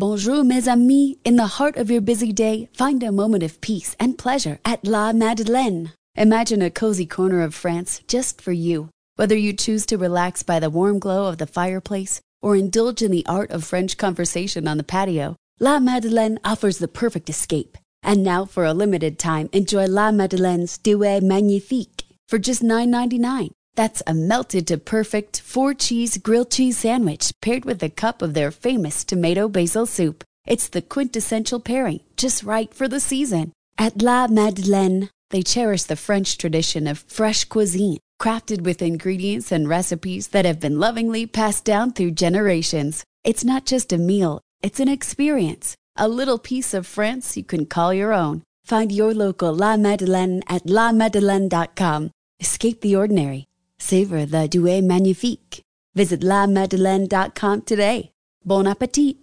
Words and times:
Bonjour, 0.00 0.42
mes 0.42 0.66
amis. 0.66 1.16
In 1.26 1.36
the 1.36 1.58
heart 1.58 1.76
of 1.76 1.90
your 1.90 2.00
busy 2.00 2.32
day, 2.32 2.70
find 2.72 3.02
a 3.02 3.12
moment 3.12 3.42
of 3.42 3.60
peace 3.60 3.94
and 4.00 4.16
pleasure 4.16 4.58
at 4.64 4.86
La 4.86 5.12
Madeleine. 5.12 5.92
Imagine 6.14 6.62
a 6.62 6.70
cozy 6.70 7.04
corner 7.04 7.42
of 7.42 7.54
France 7.54 8.00
just 8.08 8.40
for 8.40 8.52
you. 8.52 8.88
Whether 9.16 9.36
you 9.36 9.52
choose 9.52 9.84
to 9.84 9.98
relax 9.98 10.42
by 10.42 10.58
the 10.58 10.70
warm 10.70 11.00
glow 11.00 11.26
of 11.26 11.36
the 11.36 11.46
fireplace 11.46 12.18
or 12.40 12.56
indulge 12.56 13.02
in 13.02 13.10
the 13.10 13.26
art 13.26 13.50
of 13.50 13.62
French 13.62 13.98
conversation 13.98 14.66
on 14.66 14.78
the 14.78 14.82
patio, 14.82 15.36
La 15.60 15.78
Madeleine 15.78 16.40
offers 16.46 16.78
the 16.78 16.88
perfect 16.88 17.28
escape. 17.28 17.76
And 18.02 18.24
now, 18.24 18.46
for 18.46 18.64
a 18.64 18.72
limited 18.72 19.18
time, 19.18 19.50
enjoy 19.52 19.84
La 19.84 20.12
Madeleine's 20.12 20.78
Duet 20.78 21.22
Magnifique 21.22 22.04
for 22.26 22.38
just 22.38 22.62
$9.99. 22.62 23.50
That's 23.76 24.02
a 24.06 24.14
melted 24.14 24.66
to 24.68 24.78
perfect 24.78 25.40
four 25.40 25.74
cheese 25.74 26.18
grilled 26.18 26.50
cheese 26.50 26.78
sandwich 26.78 27.32
paired 27.40 27.64
with 27.64 27.82
a 27.82 27.88
cup 27.88 28.22
of 28.22 28.34
their 28.34 28.50
famous 28.50 29.04
tomato 29.04 29.48
basil 29.48 29.86
soup. 29.86 30.24
It's 30.46 30.68
the 30.68 30.82
quintessential 30.82 31.60
pairing, 31.60 32.00
just 32.16 32.42
right 32.42 32.72
for 32.74 32.88
the 32.88 33.00
season. 33.00 33.52
At 33.78 34.02
La 34.02 34.26
Madeleine, 34.26 35.08
they 35.30 35.42
cherish 35.42 35.84
the 35.84 35.96
French 35.96 36.36
tradition 36.36 36.86
of 36.86 36.98
fresh 36.98 37.44
cuisine, 37.44 37.98
crafted 38.20 38.62
with 38.62 38.82
ingredients 38.82 39.52
and 39.52 39.68
recipes 39.68 40.28
that 40.28 40.44
have 40.44 40.60
been 40.60 40.80
lovingly 40.80 41.26
passed 41.26 41.64
down 41.64 41.92
through 41.92 42.10
generations. 42.12 43.04
It's 43.24 43.44
not 43.44 43.64
just 43.64 43.92
a 43.92 43.98
meal, 43.98 44.40
it's 44.62 44.80
an 44.80 44.88
experience, 44.88 45.76
a 45.96 46.08
little 46.08 46.38
piece 46.38 46.74
of 46.74 46.86
France 46.86 47.36
you 47.36 47.44
can 47.44 47.66
call 47.66 47.94
your 47.94 48.12
own. 48.12 48.42
Find 48.64 48.92
your 48.92 49.14
local 49.14 49.54
La 49.54 49.76
Madeleine 49.76 50.42
at 50.48 50.66
lamadeleine.com. 50.66 52.10
Escape 52.40 52.80
the 52.80 52.96
ordinary. 52.96 53.46
Savor 53.80 54.26
the 54.26 54.46
Duet 54.46 54.84
Magnifique. 54.84 55.62
Visit 55.94 56.20
lamadeleine.com 56.20 57.62
today. 57.62 58.12
Bon 58.44 58.66
appetit! 58.66 59.16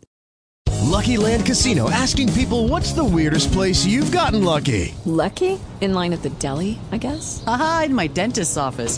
Lucky 0.83 1.15
Land 1.17 1.45
Casino 1.45 1.89
asking 1.91 2.33
people 2.33 2.67
what's 2.67 2.91
the 2.91 3.03
weirdest 3.03 3.51
place 3.51 3.85
you've 3.85 4.11
gotten 4.11 4.43
lucky? 4.43 4.95
Lucky? 5.05 5.59
In 5.79 5.93
line 5.93 6.11
at 6.11 6.23
the 6.23 6.31
deli, 6.41 6.79
I 6.91 6.97
guess? 6.97 7.43
Aha, 7.45 7.83
in 7.85 7.93
my 7.93 8.07
dentist's 8.07 8.57
office. 8.57 8.97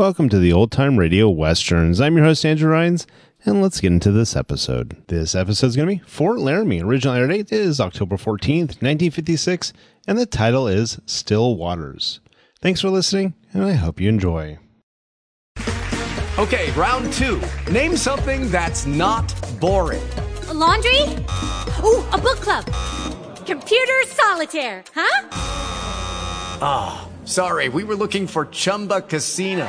Welcome 0.00 0.30
to 0.30 0.38
the 0.38 0.54
Old 0.54 0.72
Time 0.72 0.96
Radio 0.96 1.28
Westerns. 1.28 2.00
I'm 2.00 2.16
your 2.16 2.24
host, 2.24 2.46
Andrew 2.46 2.70
Rhynes, 2.70 3.04
and 3.44 3.60
let's 3.60 3.82
get 3.82 3.92
into 3.92 4.10
this 4.10 4.34
episode. 4.34 4.96
This 5.08 5.34
episode 5.34 5.66
is 5.66 5.76
going 5.76 5.90
to 5.90 5.94
be 5.96 6.08
Fort 6.08 6.38
Laramie. 6.38 6.80
Original 6.80 7.12
air 7.12 7.26
date 7.26 7.52
is 7.52 7.80
October 7.80 8.16
14th, 8.16 8.80
1956, 8.80 9.74
and 10.08 10.16
the 10.16 10.24
title 10.24 10.66
is 10.66 10.98
Still 11.04 11.54
Waters. 11.54 12.20
Thanks 12.62 12.80
for 12.80 12.88
listening, 12.88 13.34
and 13.52 13.62
I 13.62 13.72
hope 13.72 14.00
you 14.00 14.08
enjoy. 14.08 14.58
Okay, 16.38 16.70
round 16.70 17.12
two. 17.12 17.38
Name 17.70 17.94
something 17.94 18.50
that's 18.50 18.86
not 18.86 19.28
boring. 19.60 20.08
A 20.48 20.54
laundry? 20.54 21.02
Ooh, 21.84 22.02
a 22.08 22.16
book 22.16 22.40
club. 22.40 22.64
Computer 23.44 24.00
solitaire, 24.06 24.82
huh? 24.94 25.28
Ah, 26.62 27.08
sorry, 27.24 27.68
we 27.68 27.84
were 27.84 27.96
looking 27.96 28.26
for 28.26 28.46
Chumba 28.46 29.02
Casino. 29.02 29.68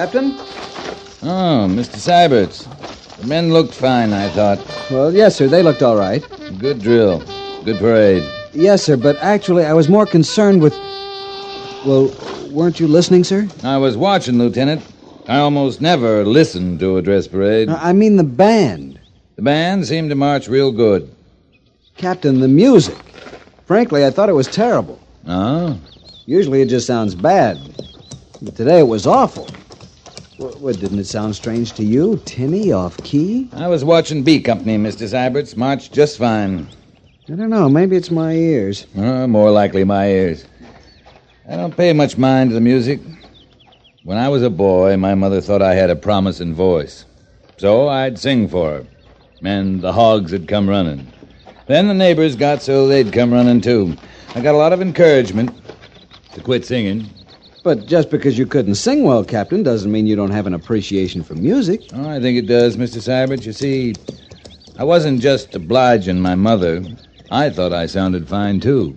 Captain? 0.00 0.32
Oh, 1.22 1.68
Mr. 1.68 1.96
Siberts. 1.96 2.64
The 3.18 3.26
men 3.26 3.52
looked 3.52 3.74
fine, 3.74 4.14
I 4.14 4.30
thought. 4.30 4.58
Well, 4.90 5.12
yes, 5.12 5.36
sir. 5.36 5.46
They 5.46 5.62
looked 5.62 5.82
all 5.82 5.94
right. 5.94 6.26
Good 6.58 6.80
drill. 6.80 7.18
Good 7.66 7.76
parade. 7.76 8.22
Yes, 8.54 8.82
sir, 8.82 8.96
but 8.96 9.16
actually, 9.16 9.66
I 9.66 9.74
was 9.74 9.90
more 9.90 10.06
concerned 10.06 10.62
with. 10.62 10.72
Well, 11.84 12.10
weren't 12.50 12.80
you 12.80 12.88
listening, 12.88 13.24
sir? 13.24 13.46
I 13.62 13.76
was 13.76 13.94
watching, 13.94 14.38
Lieutenant. 14.38 14.80
I 15.28 15.36
almost 15.36 15.82
never 15.82 16.24
listen 16.24 16.78
to 16.78 16.96
a 16.96 17.02
dress 17.02 17.28
parade. 17.28 17.68
I 17.68 17.92
mean 17.92 18.16
the 18.16 18.24
band. 18.24 18.98
The 19.36 19.42
band 19.42 19.86
seemed 19.86 20.08
to 20.08 20.16
march 20.16 20.48
real 20.48 20.72
good. 20.72 21.14
Captain, 21.98 22.40
the 22.40 22.48
music. 22.48 22.96
Frankly, 23.66 24.06
I 24.06 24.10
thought 24.10 24.30
it 24.30 24.34
was 24.34 24.48
terrible. 24.48 24.98
Oh? 25.26 25.78
Usually 26.24 26.62
it 26.62 26.70
just 26.70 26.86
sounds 26.86 27.14
bad. 27.14 27.58
But 28.40 28.56
today 28.56 28.78
it 28.78 28.88
was 28.88 29.06
awful. 29.06 29.46
What, 30.40 30.58
what, 30.58 30.80
didn't 30.80 30.98
it 30.98 31.04
sound 31.04 31.36
strange 31.36 31.72
to 31.72 31.84
you? 31.84 32.18
Tinny, 32.24 32.72
off 32.72 32.96
key? 33.04 33.50
I 33.52 33.68
was 33.68 33.84
watching 33.84 34.22
B 34.22 34.40
Company, 34.40 34.78
Mr. 34.78 35.06
Siberts. 35.06 35.54
Marched 35.54 35.92
just 35.92 36.16
fine. 36.16 36.66
I 37.28 37.34
don't 37.34 37.50
know. 37.50 37.68
Maybe 37.68 37.94
it's 37.94 38.10
my 38.10 38.32
ears. 38.32 38.86
Uh, 38.96 39.26
more 39.26 39.50
likely 39.50 39.84
my 39.84 40.08
ears. 40.08 40.46
I 41.46 41.56
don't 41.56 41.76
pay 41.76 41.92
much 41.92 42.16
mind 42.16 42.48
to 42.48 42.54
the 42.54 42.60
music. 42.62 43.00
When 44.04 44.16
I 44.16 44.30
was 44.30 44.42
a 44.42 44.48
boy, 44.48 44.96
my 44.96 45.14
mother 45.14 45.42
thought 45.42 45.60
I 45.60 45.74
had 45.74 45.90
a 45.90 45.94
promising 45.94 46.54
voice. 46.54 47.04
So 47.58 47.88
I'd 47.88 48.18
sing 48.18 48.48
for 48.48 48.70
her. 48.70 48.86
And 49.44 49.82
the 49.82 49.92
hogs 49.92 50.32
would 50.32 50.48
come 50.48 50.70
running. 50.70 51.06
Then 51.66 51.86
the 51.86 51.92
neighbors 51.92 52.34
got 52.34 52.62
so 52.62 52.88
they'd 52.88 53.12
come 53.12 53.30
running 53.30 53.60
too. 53.60 53.94
I 54.34 54.40
got 54.40 54.54
a 54.54 54.58
lot 54.58 54.72
of 54.72 54.80
encouragement 54.80 55.54
to 56.32 56.40
quit 56.40 56.64
singing. 56.64 57.10
But 57.62 57.86
just 57.86 58.10
because 58.10 58.38
you 58.38 58.46
couldn't 58.46 58.76
sing 58.76 59.02
well, 59.02 59.22
Captain, 59.22 59.62
doesn't 59.62 59.92
mean 59.92 60.06
you 60.06 60.16
don't 60.16 60.30
have 60.30 60.46
an 60.46 60.54
appreciation 60.54 61.22
for 61.22 61.34
music. 61.34 61.82
Oh, 61.92 62.08
I 62.08 62.18
think 62.18 62.38
it 62.38 62.46
does, 62.46 62.76
Mr. 62.76 62.98
Sibert. 62.98 63.44
You 63.44 63.52
see, 63.52 63.94
I 64.78 64.84
wasn't 64.84 65.20
just 65.20 65.54
obliging 65.54 66.20
my 66.20 66.34
mother. 66.34 66.82
I 67.30 67.50
thought 67.50 67.72
I 67.72 67.86
sounded 67.86 68.26
fine, 68.28 68.60
too. 68.60 68.96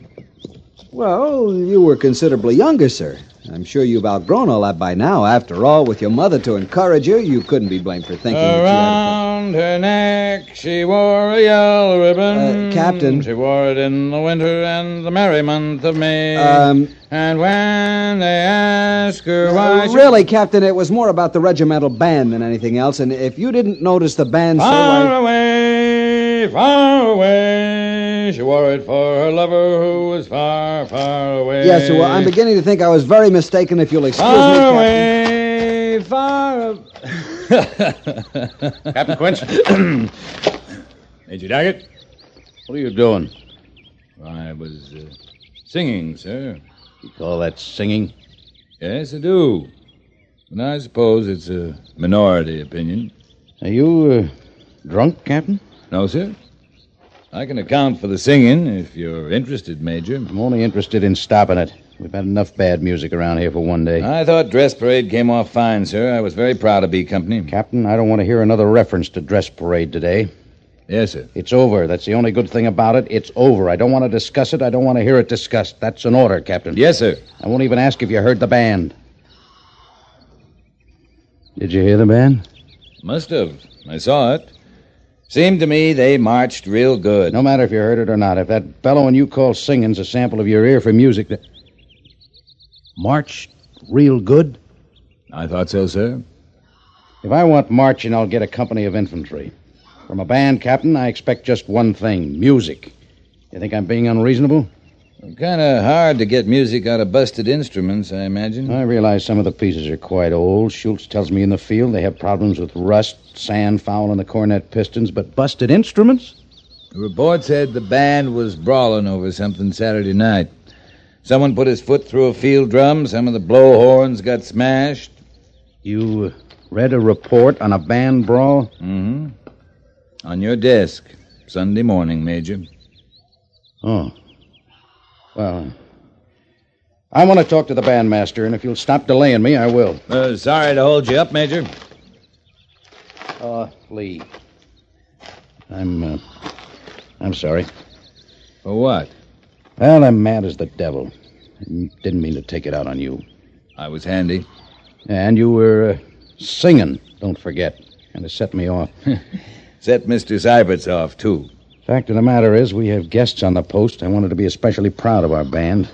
Well, 0.92 1.54
you 1.54 1.81
were 1.81 1.98
considerably 1.98 2.56
younger, 2.56 2.88
sir. 2.88 3.19
I'm 3.51 3.66
sure 3.66 3.84
you've 3.84 4.06
outgrown 4.06 4.48
all 4.50 4.62
that 4.62 4.80
by 4.80 4.94
now. 4.94 5.25
After 5.25 5.66
all, 5.66 5.84
with 5.84 6.01
your 6.01 6.12
mother 6.12 6.40
to 6.40 6.56
encourage 6.56 7.07
you, 7.07 7.18
you 7.18 7.42
couldn't 7.42 7.68
be 7.68 7.78
blamed 7.80 8.06
for 8.06 8.16
thinking 8.16 8.42
Around 8.42 9.54
her 9.54 9.78
neck 9.78 10.56
she 10.56 10.86
wore 10.86 11.34
a 11.34 11.42
yellow 11.42 12.00
ribbon. 12.00 12.69
Uh, 12.69 12.74
Captain. 12.74 13.22
She 13.22 13.34
wore 13.34 13.66
it 13.68 13.78
in 13.78 14.12
the 14.12 14.22
winter 14.22 14.63
and 14.63 15.06
the 15.06 15.12
merry 15.12 15.42
month 15.42 15.84
of 15.84 15.98
May. 15.98 16.38
Um, 16.38 16.88
and 17.12 17.38
when 17.38 18.19
they 18.19 18.25
ask 18.25 19.25
her 19.25 19.54
why 19.54 19.81
Uh, 19.81 19.88
she... 19.90 19.95
really, 19.95 20.24
Captain, 20.24 20.63
it 20.63 20.75
was 20.75 20.90
more 20.90 21.10
about 21.10 21.34
the 21.34 21.42
regimental 21.42 21.90
band 21.90 22.31
than 22.31 22.42
anything 22.42 22.78
else. 22.78 23.01
And 23.01 23.12
if 23.12 23.38
you 23.38 23.51
didn't 23.51 23.81
notice 23.81 24.16
the 24.16 24.25
band, 24.25 24.60
Far 24.60 25.07
I... 25.07 25.16
away, 25.19 26.50
far 26.50 27.10
away. 27.12 27.93
She 28.31 28.42
wore 28.42 28.72
it 28.72 28.86
for 28.86 29.16
her 29.16 29.31
lover 29.31 29.80
who 29.81 30.10
was 30.10 30.28
far, 30.28 30.86
far 30.86 31.40
away. 31.40 31.66
Yes, 31.66 31.88
sir. 31.88 31.96
Well, 31.96 32.12
I'm 32.12 32.24
beginning 32.24 32.56
to 32.56 32.62
think 32.62 32.81
I 32.81 32.88
was 32.88 33.04
very 33.04 33.30
mistaken. 33.30 33.80
If 33.80 33.92
you'll 33.92 34.06
excuse 34.06 34.28
far 34.28 34.74
me, 34.74 34.74
Captain. 34.74 34.75
away, 34.75 36.04
far. 36.04 36.75
Captain 38.94 39.18
Quince? 39.18 39.42
Major 41.28 41.48
Daggett? 41.48 41.90
What 42.68 42.75
are 42.75 42.80
you 42.80 42.92
doing? 42.92 43.30
I 44.24 44.54
was 44.54 44.94
uh, 44.94 45.00
singing, 45.66 46.16
sir. 46.16 46.60
You 47.02 47.10
call 47.18 47.40
that 47.40 47.60
singing? 47.60 48.14
Yes, 48.80 49.14
I 49.14 49.18
do. 49.18 49.68
And 50.50 50.62
I 50.62 50.78
suppose 50.80 51.28
it's 51.28 51.50
a 51.50 51.78
minority 51.98 52.62
opinion. 52.62 53.12
Are 53.62 53.69
you 53.69 54.30
uh, 54.31 54.88
drunk, 54.88 55.26
Captain? 55.26 55.60
No, 55.92 56.08
sir. 56.08 56.34
I 57.33 57.47
can 57.47 57.57
account 57.57 58.00
for 58.00 58.06
the 58.06 58.19
singing 58.19 58.68
if 58.68 58.95
you're 58.95 59.31
interested, 59.31 59.81
Major. 59.81 60.18
I'm 60.18 60.38
only 60.38 60.63
interested 60.63 61.03
in 61.03 61.15
stopping 61.15 61.57
it. 61.57 61.74
We've 61.97 62.13
had 62.13 62.25
enough 62.25 62.56
bad 62.56 62.83
music 62.83 63.12
around 63.12 63.39
here 63.39 63.50
for 63.50 63.59
one 63.59 63.83
day. 63.83 64.03
I 64.03 64.24
thought 64.24 64.51
Dress 64.51 64.75
Parade 64.75 65.09
came 65.09 65.31
off 65.31 65.50
fine, 65.50 65.83
sir. 65.88 66.13
I 66.13 66.21
was 66.21 66.35
very 66.35 66.53
proud 66.53 66.83
of 66.83 66.91
B 66.91 67.03
Company. 67.03 67.41
Captain, 67.41 67.88
I 67.88 67.95
don't 67.95 68.07
want 68.07 68.19
to 68.19 68.25
hear 68.25 68.44
another 68.44 68.69
reference 68.69 69.09
to 69.09 69.21
Dress 69.21 69.50
Parade 69.50 69.91
today. 69.91 70.30
Yes, 70.88 71.13
sir. 71.13 71.27
It's 71.33 71.51
over. 71.51 71.88
That's 71.88 72.06
the 72.06 72.13
only 72.13 72.31
good 72.31 72.51
thing 72.51 72.68
about 72.68 72.95
it. 72.95 73.07
It's 73.09 73.31
over. 73.35 73.68
I 73.68 73.77
don't 73.77 73.91
want 73.91 74.06
to 74.06 74.09
discuss 74.09 74.53
it. 74.53 74.62
I 74.62 74.69
don't 74.69 74.85
want 74.85 75.00
to 75.00 75.03
hear 75.03 75.18
it 75.18 75.27
discussed. 75.27 75.80
That's 75.80 76.06
an 76.06 76.13
order, 76.13 76.39
Captain. 76.39 76.77
Yes, 76.77 77.00
sir. 77.00 77.18
I 77.41 77.47
won't 77.47 77.63
even 77.63 77.80
ask 77.80 78.03
if 78.03 78.12
you 78.12 78.21
heard 78.21 78.39
the 78.39 78.47
band. 78.47 78.94
Did 81.57 81.74
you 81.74 81.81
hear 81.81 81.97
the 81.97 82.06
band? 82.06 82.47
Must 83.01 83.31
have. 83.31 83.59
I 83.89 83.97
saw 83.97 84.35
it. 84.35 84.53
Seemed 85.33 85.62
to 85.62 85.65
me 85.65 85.94
they 85.94 86.19
marched 86.19 86.68
real 86.68 86.95
good. 86.95 87.33
No 87.33 87.41
matter 87.41 87.63
if 87.63 87.71
you 87.71 87.80
heard 87.80 87.97
it 87.97 88.07
or 88.07 88.15
not, 88.15 88.38
if 88.38 88.47
that 88.50 88.83
bellowing 88.83 89.15
you 89.15 89.25
call 89.25 89.56
singing's 89.56 89.97
a 89.97 90.06
sample 90.06 90.39
of 90.39 90.47
your 90.47 90.63
ear 90.63 90.80
for 90.80 90.94
music 90.94 91.27
that. 91.30 91.41
Marched 92.95 93.50
real 93.89 94.19
good? 94.19 94.59
I 95.31 95.47
thought 95.47 95.71
so, 95.71 95.88
sir. 95.88 96.21
If 97.24 97.31
I 97.31 97.45
want 97.45 97.71
marching, 97.71 98.13
I'll 98.13 98.27
get 98.27 98.44
a 98.44 98.47
company 98.47 98.85
of 98.85 98.95
infantry. 98.95 99.51
From 100.06 100.19
a 100.19 100.25
band 100.25 100.62
captain, 100.62 100.95
I 100.95 101.07
expect 101.07 101.47
just 101.47 101.68
one 101.68 101.95
thing 101.95 102.39
music. 102.39 102.94
You 103.51 103.59
think 103.59 103.74
I'm 103.74 103.85
being 103.85 104.07
unreasonable? 104.07 104.69
Kind 105.24 105.62
of 105.62 105.86
hard 105.86 106.18
to 106.18 106.25
get 106.25 106.48
music 106.48 106.86
out 106.86 107.00
of 107.00 107.14
busted 107.14 107.48
instruments, 107.48 108.12
I 108.12 108.24
imagine. 108.24 108.70
I 108.70 108.81
realize 108.81 109.24
some 109.24 109.38
of 109.38 109.46
the 109.46 109.54
pieces 109.54 109.88
are 109.88 109.96
quite 109.96 110.34
old. 110.34 110.74
Schultz 110.74 111.08
tells 111.08 111.31
me 111.31 111.42
in 111.42 111.50
the 111.50 111.58
field 111.58 111.94
they 111.94 112.02
have 112.02 112.20
problems 112.20 112.60
with 112.60 112.75
rust, 112.75 113.38
sand 113.38 113.81
foul 113.81 114.08
fouling 114.08 114.18
the 114.18 114.25
cornet 114.25 114.70
pistons, 114.72 115.12
but 115.12 115.34
busted 115.34 115.72
instruments? 115.72 116.36
The 116.92 117.00
report 117.00 117.46
said 117.46 117.72
the 117.72 117.80
band 117.80 118.36
was 118.36 118.58
brawling 118.58 119.08
over 119.08 119.31
something 119.31 119.72
Saturday 119.72 120.12
night. 120.12 120.50
Someone 121.24 121.56
put 121.56 121.68
his 121.68 121.81
foot 121.81 122.06
through 122.06 122.26
a 122.26 122.34
field 122.34 122.69
drum, 122.69 123.08
some 123.08 123.26
of 123.26 123.34
the 123.34 123.40
blow 123.40 123.78
horns 123.78 124.19
got 124.19 124.44
smashed. 124.44 125.12
You 125.84 126.34
read 126.69 126.92
a 126.92 127.00
report 127.00 127.62
on 127.62 127.72
a 127.72 127.80
band 127.80 128.26
brawl? 128.26 128.66
Mm-hmm. 128.81 129.30
On 130.26 130.42
your 130.42 130.58
desk, 130.58 131.06
Sunday 131.48 131.81
morning, 131.81 132.26
Major. 132.26 132.62
Oh. 133.84 134.12
Well, 135.35 135.74
I 137.12 137.25
want 137.25 137.39
to 137.39 137.45
talk 137.45 137.68
to 137.68 137.74
the 137.74 137.81
bandmaster, 137.81 138.45
and 138.45 138.53
if 138.53 138.63
you'll 138.63 138.75
stop 138.75 139.07
delaying 139.07 139.41
me, 139.41 139.56
I 139.56 139.68
will. 139.68 140.00
Uh, 140.09 140.35
sorry 140.35 140.75
to 140.75 140.81
hold 140.81 141.07
you 141.07 141.18
up, 141.18 141.31
Major. 141.31 141.65
Uh, 143.41 143.68
Lee. 143.89 144.21
I'm, 145.69 146.03
uh, 146.03 146.18
I'm 147.19 147.33
sorry. 147.33 147.65
For 148.62 148.80
what? 148.80 149.09
Well, 149.77 150.03
I'm 150.03 150.21
mad 150.21 150.45
as 150.45 150.57
the 150.57 150.68
devil. 150.68 151.11
Didn't 151.59 152.21
mean 152.21 152.35
to 152.35 152.42
take 152.42 152.66
it 152.66 152.73
out 152.73 152.87
on 152.87 152.99
you. 152.99 153.21
I 153.78 153.87
was 153.87 154.04
handy. 154.04 154.45
And 155.09 155.37
you 155.37 155.49
were 155.52 155.97
uh, 155.97 155.97
singing, 156.37 156.99
don't 157.19 157.40
forget. 157.40 157.80
And 158.13 158.23
it 158.23 158.30
set 158.30 158.54
me 158.54 158.69
off. 158.69 158.90
Set 159.80 160.07
Mr. 160.07 160.40
Siberts 160.40 160.87
off, 160.87 161.18
too. 161.18 161.49
Fact 161.85 162.09
of 162.09 162.16
the 162.16 162.21
matter 162.21 162.54
is, 162.54 162.73
we 162.73 162.87
have 162.87 163.09
guests 163.09 163.44
on 163.44 163.56
the 163.56 163.61
post. 163.61 164.04
I 164.04 164.07
wanted 164.07 164.30
to 164.30 164.35
be 164.35 164.45
especially 164.45 164.90
proud 164.90 165.25
of 165.25 165.33
our 165.33 165.44
band. 165.44 165.90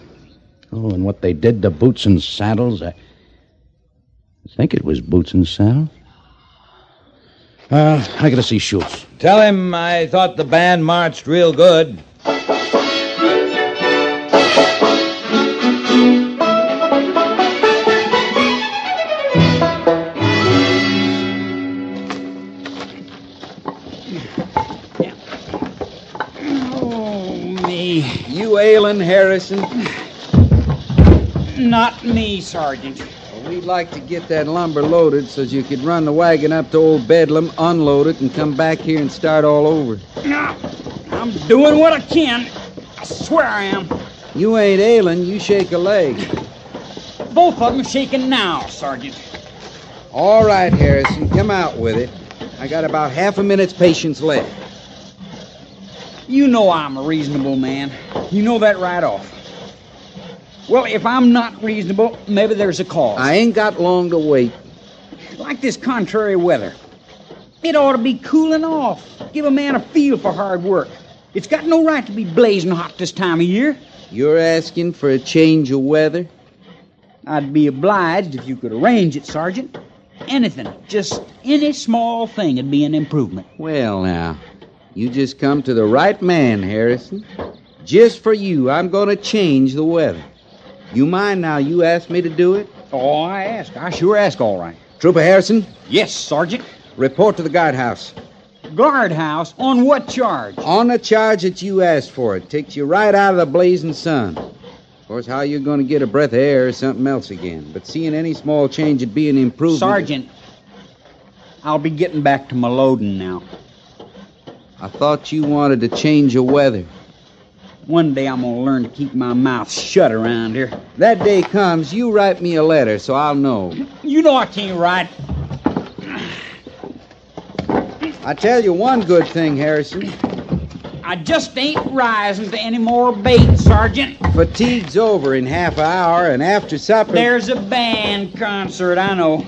Oh, 0.72 0.92
and 0.92 1.04
what 1.04 1.22
they 1.22 1.34
did 1.34 1.64
to 1.64 1.72
Boots 1.72 2.06
and 2.06 2.22
Saddles, 2.22 2.84
I, 2.84 2.90
I 2.90 4.56
think 4.56 4.76
it 4.76 4.86
was 4.86 5.02
Boots 5.02 5.34
and 5.34 5.48
Saddles. 5.48 5.90
Uh, 7.72 8.06
I 8.20 8.30
gotta 8.30 8.44
see 8.44 8.60
Schultz. 8.60 9.06
Tell 9.18 9.42
him 9.42 9.74
I 9.74 10.08
thought 10.08 10.38
the 10.38 10.44
band 10.44 10.86
marched 10.86 11.26
real 11.26 11.54
good. 11.54 12.00
Me. 28.02 28.26
You 28.28 28.60
ailing, 28.60 29.00
Harrison? 29.00 29.60
Not 31.58 32.04
me, 32.04 32.42
Sergeant. 32.42 33.06
Well, 33.32 33.50
we'd 33.50 33.66
like 33.66 33.92
to 33.92 34.00
get 34.00 34.28
that 34.30 34.48
lumber 34.48 34.82
loaded 34.82 35.30
so 35.30 35.42
you 35.42 35.64
could 35.64 35.84
run 35.84 36.06
the 36.06 36.14
wagon 36.14 36.52
up 36.52 36.72
to 36.72 36.78
old 36.78 37.08
Bedlam, 37.08 37.52
unload 37.58 38.08
it, 38.08 38.20
and 38.22 38.34
come 38.34 38.56
back 38.56 38.80
here 38.80 39.02
and 39.02 39.12
start 39.12 39.44
all 39.46 39.68
over. 39.68 40.00
No, 40.26 40.56
I'm 41.12 41.32
doing 41.48 41.80
what 41.80 41.94
I 41.94 42.00
can. 42.00 42.50
I 42.98 43.04
swear 43.04 43.46
I 43.46 43.64
am. 43.64 43.90
You 44.36 44.58
ain't 44.58 44.82
ailing, 44.82 45.26
you 45.26 45.40
shake 45.40 45.72
a 45.72 45.78
leg. 45.78 46.16
Both 47.34 47.62
of 47.62 47.76
them 47.76 47.84
shaking 47.84 48.30
now, 48.30 48.66
Sergeant. 48.68 49.16
All 50.12 50.46
right, 50.46 50.74
Harrison, 50.74 51.30
come 51.30 51.52
out 51.52 51.78
with 51.78 51.98
it. 51.98 52.10
I 52.60 52.68
got 52.68 52.84
about 52.84 53.12
half 53.12 53.38
a 53.38 53.44
minute's 53.44 53.74
patience 53.74 54.22
left. 54.22 54.59
You 56.30 56.48
know 56.48 56.70
I'm 56.70 56.96
a 56.96 57.02
reasonable 57.02 57.56
man. 57.56 57.92
You 58.30 58.44
know 58.44 58.60
that 58.60 58.78
right 58.78 59.04
off. 59.04 59.34
Well, 60.70 60.86
if 60.86 61.04
I'm 61.04 61.34
not 61.34 61.64
reasonable, 61.64 62.20
maybe 62.28 62.54
there's 62.54 62.80
a 62.80 62.86
cause. 62.86 63.20
I 63.20 63.34
ain't 63.34 63.56
got 63.56 63.82
long 63.82 64.12
to 64.12 64.20
wait. 64.20 64.54
Like 65.40 65.60
this 65.60 65.76
contrary 65.76 66.36
weather. 66.36 66.76
It 67.64 67.76
ought 67.76 67.94
to 67.94 67.98
be 67.98 68.20
cooling 68.20 68.64
off. 68.64 69.04
Give 69.34 69.46
a 69.46 69.52
man 69.52 69.76
a 69.76 69.80
feel 69.80 70.20
for 70.20 70.32
hard 70.32 70.62
work. 70.62 70.88
It's 71.34 71.48
got 71.48 71.66
no 71.66 71.84
right 71.84 72.06
to 72.06 72.12
be 72.12 72.26
blazing 72.26 72.70
hot 72.70 73.00
this 73.00 73.12
time 73.12 73.40
of 73.40 73.48
year. 73.48 73.76
You're 74.12 74.38
asking 74.38 74.94
for 74.94 75.10
a 75.10 75.18
change 75.18 75.72
of 75.72 75.80
weather? 75.80 76.28
I'd 77.26 77.52
be 77.52 77.66
obliged 77.66 78.36
if 78.36 78.48
you 78.48 78.56
could 78.56 78.72
arrange 78.72 79.18
it, 79.18 79.26
Sergeant. 79.26 79.80
Anything, 80.28 80.72
just 80.88 81.24
any 81.44 81.74
small 81.74 82.28
thing 82.28 82.58
would 82.58 82.70
be 82.70 82.86
an 82.86 82.94
improvement. 82.94 83.48
Well, 83.58 84.04
now, 84.04 84.38
you 85.00 85.10
just 85.10 85.40
come 85.40 85.64
to 85.64 85.74
the 85.74 85.86
right 85.86 86.22
man, 86.22 86.62
Harrison. 86.62 87.26
Just 87.86 88.22
for 88.22 88.34
you, 88.34 88.70
I'm 88.70 88.90
going 88.90 89.08
to 89.08 89.16
change 89.16 89.74
the 89.74 89.84
weather. 89.86 90.22
You 90.94 91.06
mind 91.06 91.40
now 91.40 91.56
you 91.56 91.84
asked 91.84 92.10
me 92.10 92.22
to 92.22 92.30
do 92.30 92.56
it? 92.56 92.68
Oh, 92.92 93.22
I 93.22 93.46
ask. 93.46 93.78
I 93.78 93.92
sure 93.92 94.18
ask, 94.18 94.42
all 94.42 94.60
right. 94.60 94.76
Trooper 95.00 95.22
Harrison? 95.22 95.66
Yes, 95.88 96.14
Sergeant. 96.14 96.66
Report 96.98 97.38
to 97.38 97.44
the 97.44 97.50
guardhouse. 97.50 98.14
Guardhouse? 98.76 99.54
On 99.58 99.86
what 99.86 100.10
charge? 100.10 100.58
On 100.58 100.90
the 100.90 101.00
charge 101.00 101.44
that 101.44 101.62
you 101.62 101.82
asked 101.82 102.12
for. 102.12 102.36
It 102.36 102.50
takes 102.50 102.76
you 102.76 102.84
right 102.84 103.16
out 103.16 103.32
of 103.34 103.38
the 103.38 103.46
blazing 103.46 103.94
sun. 103.94 104.38
Of 104.38 105.08
course, 105.08 105.26
how 105.26 105.42
you're 105.42 105.62
going 105.62 105.80
to 105.80 105.86
get 105.86 106.02
a 106.02 106.08
breath 106.08 106.34
of 106.34 106.40
air 106.40 106.68
is 106.68 106.76
something 106.76 107.08
else 107.08 107.32
again. 107.32 107.72
But 107.72 107.88
seeing 107.88 108.14
any 108.14 108.34
small 108.34 108.68
change 108.68 109.00
would 109.00 109.16
be 109.16 109.30
an 109.30 109.38
improvement. 109.38 109.80
Sergeant, 109.80 110.30
I'll 111.64 111.80
be 111.80 111.90
getting 111.90 112.22
back 112.22 112.50
to 112.50 112.56
my 112.56 112.68
loading 112.68 113.18
now. 113.18 113.42
I 114.82 114.88
thought 114.88 115.32
you 115.32 115.44
wanted 115.44 115.82
to 115.82 115.90
change 115.90 116.34
the 116.34 116.44
weather. 116.44 116.86
One 117.86 118.14
day 118.14 118.28
I'm 118.28 118.42
to 118.42 118.48
learn 118.48 118.84
to 118.84 118.90
keep 118.90 119.14
my 119.14 119.34
mouth 119.34 119.70
shut 119.70 120.12
around 120.12 120.56
here. 120.56 120.72
That 120.98 121.20
day 121.24 121.42
comes, 121.42 121.94
you 121.94 122.12
write 122.12 122.42
me 122.42 122.56
a 122.56 122.64
letter 122.64 122.98
so 122.98 123.14
I'll 123.14 123.36
know. 123.36 123.74
You 124.04 124.22
know 124.22 124.36
I 124.36 124.46
can't 124.46 124.80
write. 124.80 125.10
I 128.24 128.34
tell 128.34 128.64
you 128.64 128.72
one 128.72 129.02
good 129.02 129.28
thing, 129.28 129.58
Harrison. 129.58 130.14
I 131.04 131.16
just 131.16 131.58
ain't 131.58 131.84
rising 131.92 132.52
to 132.52 132.60
any 132.60 132.78
more 132.78 133.14
bait, 133.14 133.58
Sergeant. 133.58 134.18
Fatigue's 134.34 134.96
over 134.96 135.34
in 135.34 135.46
half 135.46 135.74
an 135.74 135.86
hour, 135.86 136.28
and 136.28 136.44
after 136.44 136.78
supper. 136.78 137.14
There's 137.14 137.50
a 137.50 137.60
band 137.60 138.38
concert, 138.38 139.00
I 139.00 139.16
know. 139.16 139.46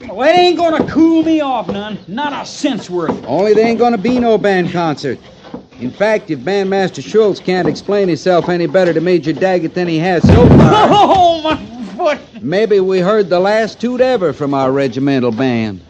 Well, 0.00 0.28
it 0.28 0.36
ain't 0.36 0.58
gonna 0.58 0.86
cool 0.88 1.22
me 1.22 1.40
off 1.40 1.68
none. 1.68 1.98
Not 2.06 2.32
a 2.32 2.46
cent's 2.46 2.90
worth. 2.90 3.24
Only 3.24 3.54
there 3.54 3.66
ain't 3.66 3.78
gonna 3.78 3.98
be 3.98 4.18
no 4.18 4.36
band 4.38 4.70
concert. 4.70 5.18
In 5.80 5.90
fact, 5.90 6.30
if 6.30 6.38
Bandmaster 6.40 7.02
Schultz 7.04 7.40
can't 7.40 7.68
explain 7.68 8.08
himself 8.08 8.48
any 8.48 8.66
better 8.66 8.94
to 8.94 9.00
Major 9.00 9.32
Daggett 9.32 9.74
than 9.74 9.88
he 9.88 9.98
has 9.98 10.22
so 10.26 10.46
far. 10.48 10.86
Oh, 10.88 11.42
my 11.42 11.56
foot! 11.96 12.42
Maybe 12.42 12.80
we 12.80 12.98
heard 13.00 13.28
the 13.28 13.40
last 13.40 13.80
toot 13.80 14.00
ever 14.00 14.32
from 14.32 14.54
our 14.54 14.72
regimental 14.72 15.32
band. 15.32 15.80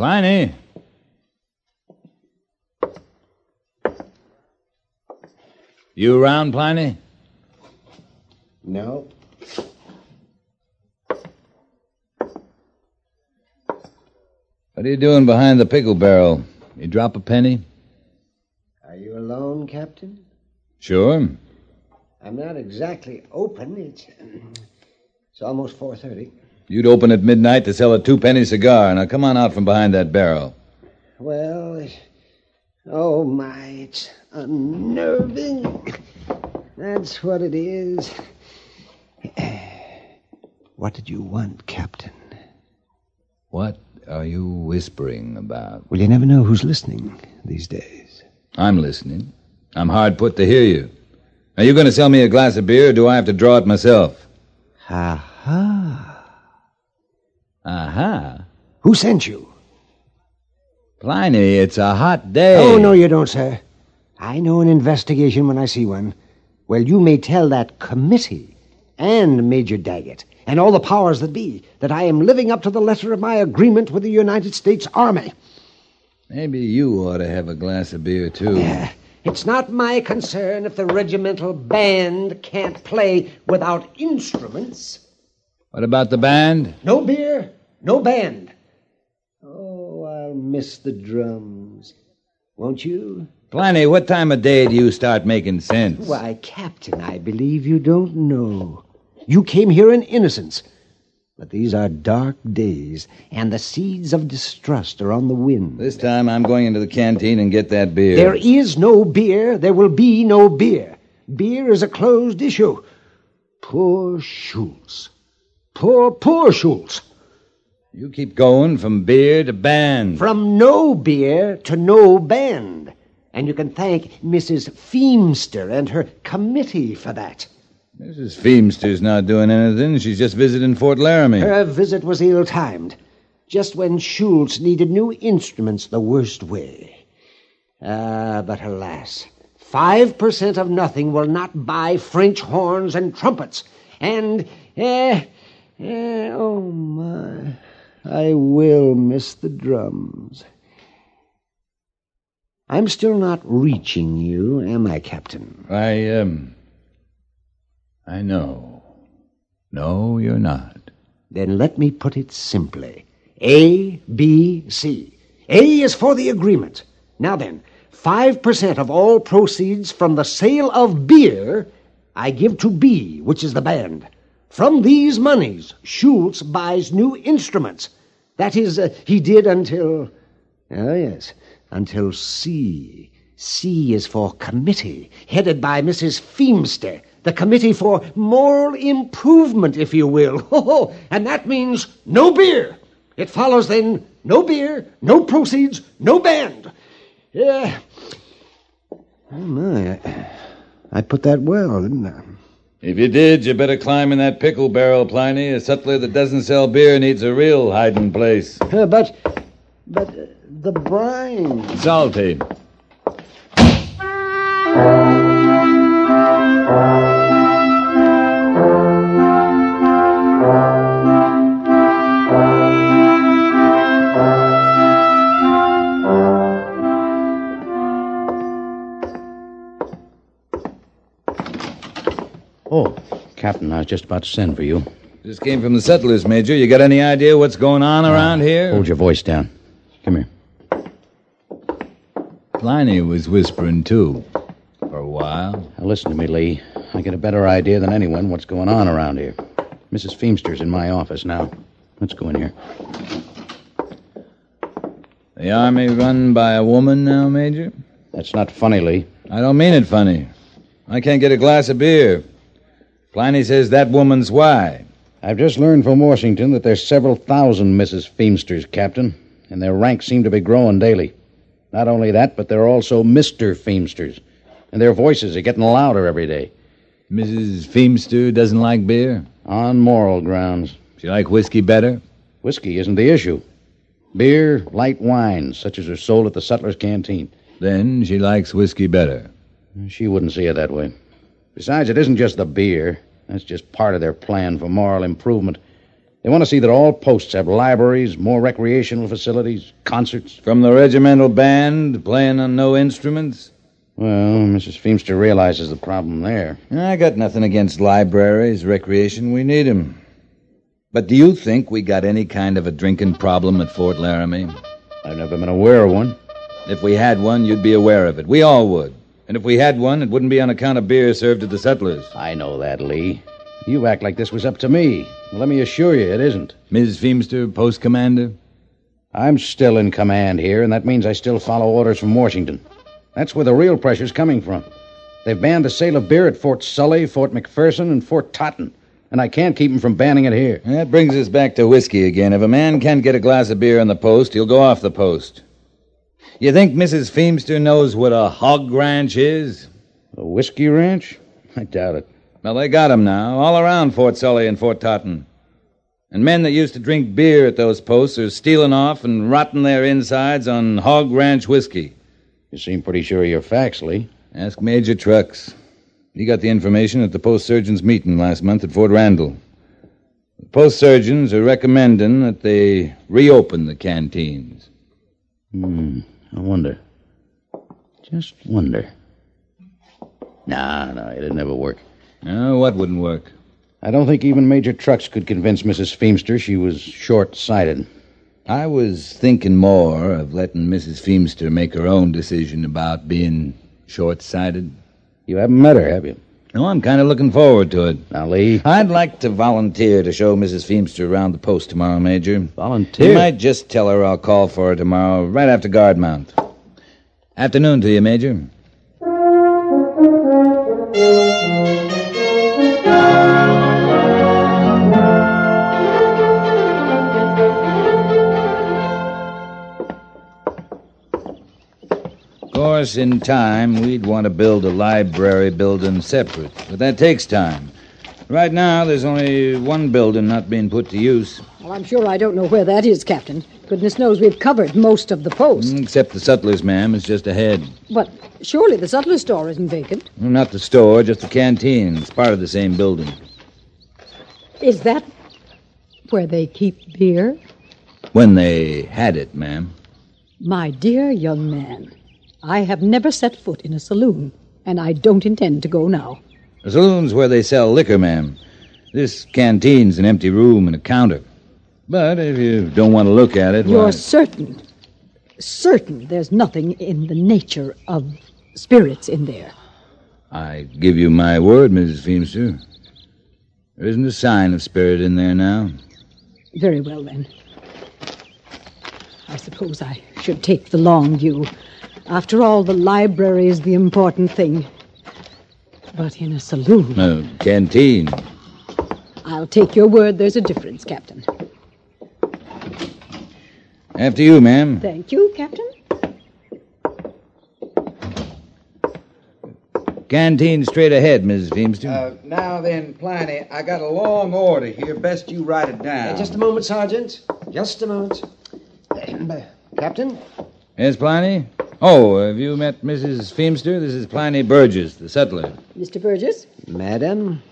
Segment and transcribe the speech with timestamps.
[0.00, 0.54] Pliny?
[5.94, 6.96] You around, Pliny?
[8.64, 9.08] No.
[14.72, 16.44] What are you doing behind the pickle barrel?
[16.78, 17.60] You drop a penny?
[18.88, 20.24] Are you alone, Captain?
[20.78, 21.28] Sure.
[22.24, 23.76] I'm not exactly open.
[23.76, 24.06] It's
[25.30, 26.32] it's almost four thirty.
[26.70, 28.94] You'd open at midnight to sell a two penny cigar.
[28.94, 30.54] Now come on out from behind that barrel.
[31.18, 31.98] Well, it,
[32.88, 36.00] oh my, it's unnerving.
[36.76, 38.14] That's what it is.
[40.76, 42.12] What did you want, Captain?
[43.48, 45.90] What are you whispering about?
[45.90, 48.22] Well, you never know who's listening these days.
[48.56, 49.32] I'm listening.
[49.74, 50.88] I'm hard put to hear you.
[51.58, 53.32] Are you going to sell me a glass of beer, or do I have to
[53.32, 54.24] draw it myself?
[54.86, 56.09] Ha ha.
[57.64, 58.44] Aha.
[58.80, 59.52] Who sent you?
[61.00, 62.56] Pliny, it's a hot day.
[62.56, 63.60] Oh, no, you don't, sir.
[64.18, 66.14] I know an investigation when I see one.
[66.68, 68.56] Well, you may tell that committee
[68.98, 72.70] and Major Daggett and all the powers that be that I am living up to
[72.70, 75.32] the letter of my agreement with the United States Army.
[76.28, 78.58] Maybe you ought to have a glass of beer, too.
[78.58, 78.92] Yeah.
[79.24, 85.00] It's not my concern if the regimental band can't play without instruments.
[85.70, 86.74] What about the band?
[86.82, 88.52] No beer, no band.
[89.44, 91.94] Oh, I'll miss the drums.
[92.56, 93.28] Won't you?
[93.50, 96.08] Pliny, what time of day do you start making sense?
[96.08, 98.84] Why, Captain, I believe you don't know.
[99.28, 100.64] You came here in innocence.
[101.38, 105.78] But these are dark days, and the seeds of distrust are on the wind.
[105.78, 108.16] This time I'm going into the canteen and get that beer.
[108.16, 109.56] There is no beer.
[109.56, 110.98] There will be no beer.
[111.34, 112.82] Beer is a closed issue.
[113.62, 115.10] Poor Schultz.
[115.80, 117.00] Poor, poor Schultz.
[117.94, 120.18] You keep going from beer to band.
[120.18, 122.92] From no beer to no band.
[123.32, 124.68] And you can thank Mrs.
[124.72, 127.46] Feemster and her committee for that.
[127.98, 128.38] Mrs.
[128.38, 129.96] Feemster's not doing anything.
[129.96, 131.40] She's just visiting Fort Laramie.
[131.40, 132.96] Her visit was ill timed.
[133.48, 137.06] Just when Schultz needed new instruments the worst way.
[137.80, 139.24] Ah, but alas,
[139.56, 143.64] five percent of nothing will not buy French horns and trumpets.
[143.98, 144.46] And,
[144.76, 145.24] eh,
[145.80, 147.54] eh, oh my,
[148.04, 150.44] I will miss the drums.
[152.68, 155.66] I'm still not reaching you, am I, Captain?
[155.68, 156.54] I, um.
[158.06, 158.82] I know.
[159.72, 160.90] No, you're not.
[161.30, 163.06] Then let me put it simply
[163.40, 165.16] A, B, C.
[165.48, 166.84] A is for the agreement.
[167.18, 171.66] Now then, 5% of all proceeds from the sale of beer
[172.16, 174.06] I give to B, which is the band.
[174.50, 177.88] From these monies, Schultz buys new instruments.
[178.36, 180.10] That is, uh, he did until.
[180.72, 181.34] Oh, yes,
[181.70, 183.12] until C.
[183.36, 186.20] C is for committee, headed by Mrs.
[186.20, 187.00] Feemster.
[187.22, 190.46] The Committee for Moral Improvement, if you will.
[190.52, 192.76] Oh, and that means no beer.
[193.16, 196.72] It follows then no beer, no proceeds, no band.
[197.32, 197.78] Yeah.
[198.90, 200.00] Oh, my.
[200.90, 202.22] I put that well, didn't I?
[202.82, 205.50] If you did, you better climb in that pickle barrel, Pliny.
[205.50, 208.58] A sutler that doesn't sell beer needs a real hiding place.
[208.72, 209.14] Uh, but,
[209.88, 210.26] but uh,
[210.62, 211.76] the brine.
[211.76, 212.40] Salty.
[232.72, 232.96] Oh,
[233.34, 234.84] Captain, I was just about to send for you.
[235.24, 236.54] Just came from the sutlers, Major.
[236.54, 238.70] You got any idea what's going on uh, around here?
[238.70, 239.50] Hold your voice down.
[240.04, 240.28] Come here.
[242.54, 244.24] Pliny was whispering, too.
[244.78, 245.68] For a while.
[245.78, 246.62] Now, listen to me, Lee.
[246.94, 249.34] I get a better idea than anyone what's going on around here.
[249.92, 250.16] Mrs.
[250.16, 251.50] Feemster's in my office now.
[251.98, 252.52] Let's go in here.
[255.34, 257.72] The army run by a woman now, Major?
[258.12, 259.06] That's not funny, Lee.
[259.28, 260.28] I don't mean it funny.
[260.86, 262.22] I can't get a glass of beer.
[263.12, 264.84] Pliny says that woman's why.
[265.20, 268.08] I've just learned from Washington that there's several thousand Mrs.
[268.08, 269.16] Feemsters, Captain,
[269.50, 271.12] and their ranks seem to be growing daily.
[271.72, 273.56] Not only that, but there are also Mr.
[273.56, 274.20] Feemsters,
[274.70, 276.52] and their voices are getting louder every day.
[277.10, 277.66] Mrs.
[277.66, 279.26] Feemster doesn't like beer?
[279.44, 280.76] On moral grounds.
[280.98, 282.00] She like whiskey better?
[282.42, 283.42] Whiskey isn't the issue.
[284.16, 287.28] Beer, light wines, such as are sold at the sutler's canteen.
[287.58, 289.28] Then she likes whiskey better.
[289.88, 290.92] She wouldn't see it that way.
[291.60, 293.00] Besides, it isn't just the beer.
[293.28, 295.58] That's just part of their plan for moral improvement.
[296.22, 300.36] They want to see that all posts have libraries, more recreational facilities, concerts.
[300.36, 303.50] From the regimental band playing on no instruments?
[303.96, 304.80] Well, Mrs.
[304.80, 306.56] Feemster realizes the problem there.
[306.70, 309.32] I got nothing against libraries, recreation.
[309.32, 310.00] We need 'em.
[310.94, 314.48] But do you think we got any kind of a drinking problem at Fort Laramie?
[315.04, 316.16] I've never been aware of one.
[316.70, 318.26] If we had one, you'd be aware of it.
[318.26, 318.94] We all would.
[319.30, 321.56] And if we had one, it wouldn't be on account of beer served to the
[321.56, 322.04] sutlers.
[322.16, 323.22] I know that, Lee.
[323.64, 325.06] You act like this was up to me.
[325.32, 326.56] Let me assure you, it isn't.
[326.72, 326.98] Ms.
[326.98, 328.32] Feemster, post commander?
[329.14, 332.60] I'm still in command here, and that means I still follow orders from Washington.
[333.14, 334.64] That's where the real pressure's coming from.
[335.24, 338.74] They've banned the sale of beer at Fort Sully, Fort McPherson, and Fort Totten,
[339.12, 340.60] and I can't keep them from banning it here.
[340.64, 342.32] That brings us back to whiskey again.
[342.32, 344.80] If a man can't get a glass of beer on the post, he'll go off
[344.80, 345.42] the post.
[346.38, 347.10] You think Mrs.
[347.10, 349.68] Feemster knows what a hog ranch is?
[350.16, 351.18] A whiskey ranch?
[351.56, 352.08] I doubt it.
[352.42, 355.26] Well, they got 'em now, all around Fort Sully and Fort Totten.
[356.10, 359.62] And men that used to drink beer at those posts are stealing off and rotting
[359.62, 361.94] their insides on hog ranch whiskey.
[362.50, 364.08] You seem pretty sure of your facts, Lee.
[364.34, 365.54] Ask Major Trucks.
[366.14, 369.36] He got the information at the post surgeons' meeting last month at Fort Randall.
[370.40, 374.70] The post surgeons are recommending that they reopen the canteens.
[375.52, 376.00] Hmm.
[376.36, 376.78] I wonder.
[378.02, 378.90] Just wonder.
[380.46, 381.78] Nah, no, it'd never work.
[382.22, 383.32] No, what wouldn't work?
[383.82, 385.96] I don't think even Major Trucks could convince Mrs.
[385.96, 387.86] Feemster she was short sighted.
[388.46, 391.00] I was thinking more of letting Mrs.
[391.00, 393.54] Feemster make her own decision about being
[393.86, 394.70] short sighted.
[395.26, 396.18] You haven't met her, have you?
[396.52, 398.10] No, I'm kind of looking forward to it.
[398.10, 398.60] Now, Lee.
[398.64, 400.66] I'd like to volunteer to show Mrs.
[400.66, 402.40] Feemster around the post tomorrow, Major.
[402.40, 403.10] Volunteer?
[403.10, 406.34] You might just tell her I'll call for her tomorrow, right after guard mount.
[407.36, 408.48] Afternoon to you, Major.
[422.80, 427.70] Course, in time, we'd want to build a library building separate, but that takes time.
[428.28, 431.42] Right now, there's only one building not being put to use.
[431.60, 433.44] Well, I'm sure I don't know where that is, Captain.
[433.66, 435.74] Goodness knows we've covered most of the post.
[435.74, 436.94] Mm, except the sutler's, ma'am.
[436.94, 437.62] It's just ahead.
[437.90, 438.08] But
[438.40, 440.08] surely the sutler's store isn't vacant.
[440.16, 441.98] Not the store, just the canteen.
[441.98, 443.12] It's part of the same building.
[444.62, 445.04] Is that
[446.08, 447.38] where they keep beer?
[448.12, 449.74] When they had it, ma'am.
[450.40, 451.92] My dear young man,
[452.42, 454.32] I have never set foot in a saloon,
[454.64, 456.20] and I don't intend to go now.
[456.62, 458.36] The saloon's where they sell liquor, ma'am.
[458.92, 461.22] This canteen's an empty room and a counter.
[461.88, 464.60] But if you don't want to look at it, You're why- certain,
[465.38, 468.04] certain there's nothing in the nature of
[468.54, 469.52] spirits in there.
[470.32, 472.00] I give you my word, Mrs.
[472.06, 472.60] Feemster.
[473.76, 475.70] There isn't a sign of spirit in there now.
[476.54, 477.26] Very well, then.
[479.28, 481.44] I suppose I should take the long view.
[482.10, 484.66] After all, the library is the important thing.
[485.96, 488.08] But in a saloon, Uh, canteen.
[489.24, 491.24] I'll take your word there's a difference, Captain.
[493.94, 494.80] After you, ma'am.
[494.80, 495.66] Thank you, Captain.
[500.08, 501.50] Canteen straight ahead, Mrs.
[501.50, 501.88] Feemster.
[501.88, 504.96] Uh, now then, Pliny, I got a long order here.
[504.96, 506.14] Best you write it down.
[506.14, 507.20] Uh, just a moment, Sergeant.
[507.50, 508.22] Just a moment.
[508.90, 509.40] Uh,
[509.78, 510.18] Captain?
[510.76, 511.46] yes, Pliny?
[511.82, 513.32] Oh, have you met Mrs.
[513.32, 513.80] Feemster?
[513.80, 515.50] This is Pliny Burgess, the sutler.
[515.78, 516.00] Mr.
[516.00, 516.46] Burgess?
[516.66, 517.42] Madam?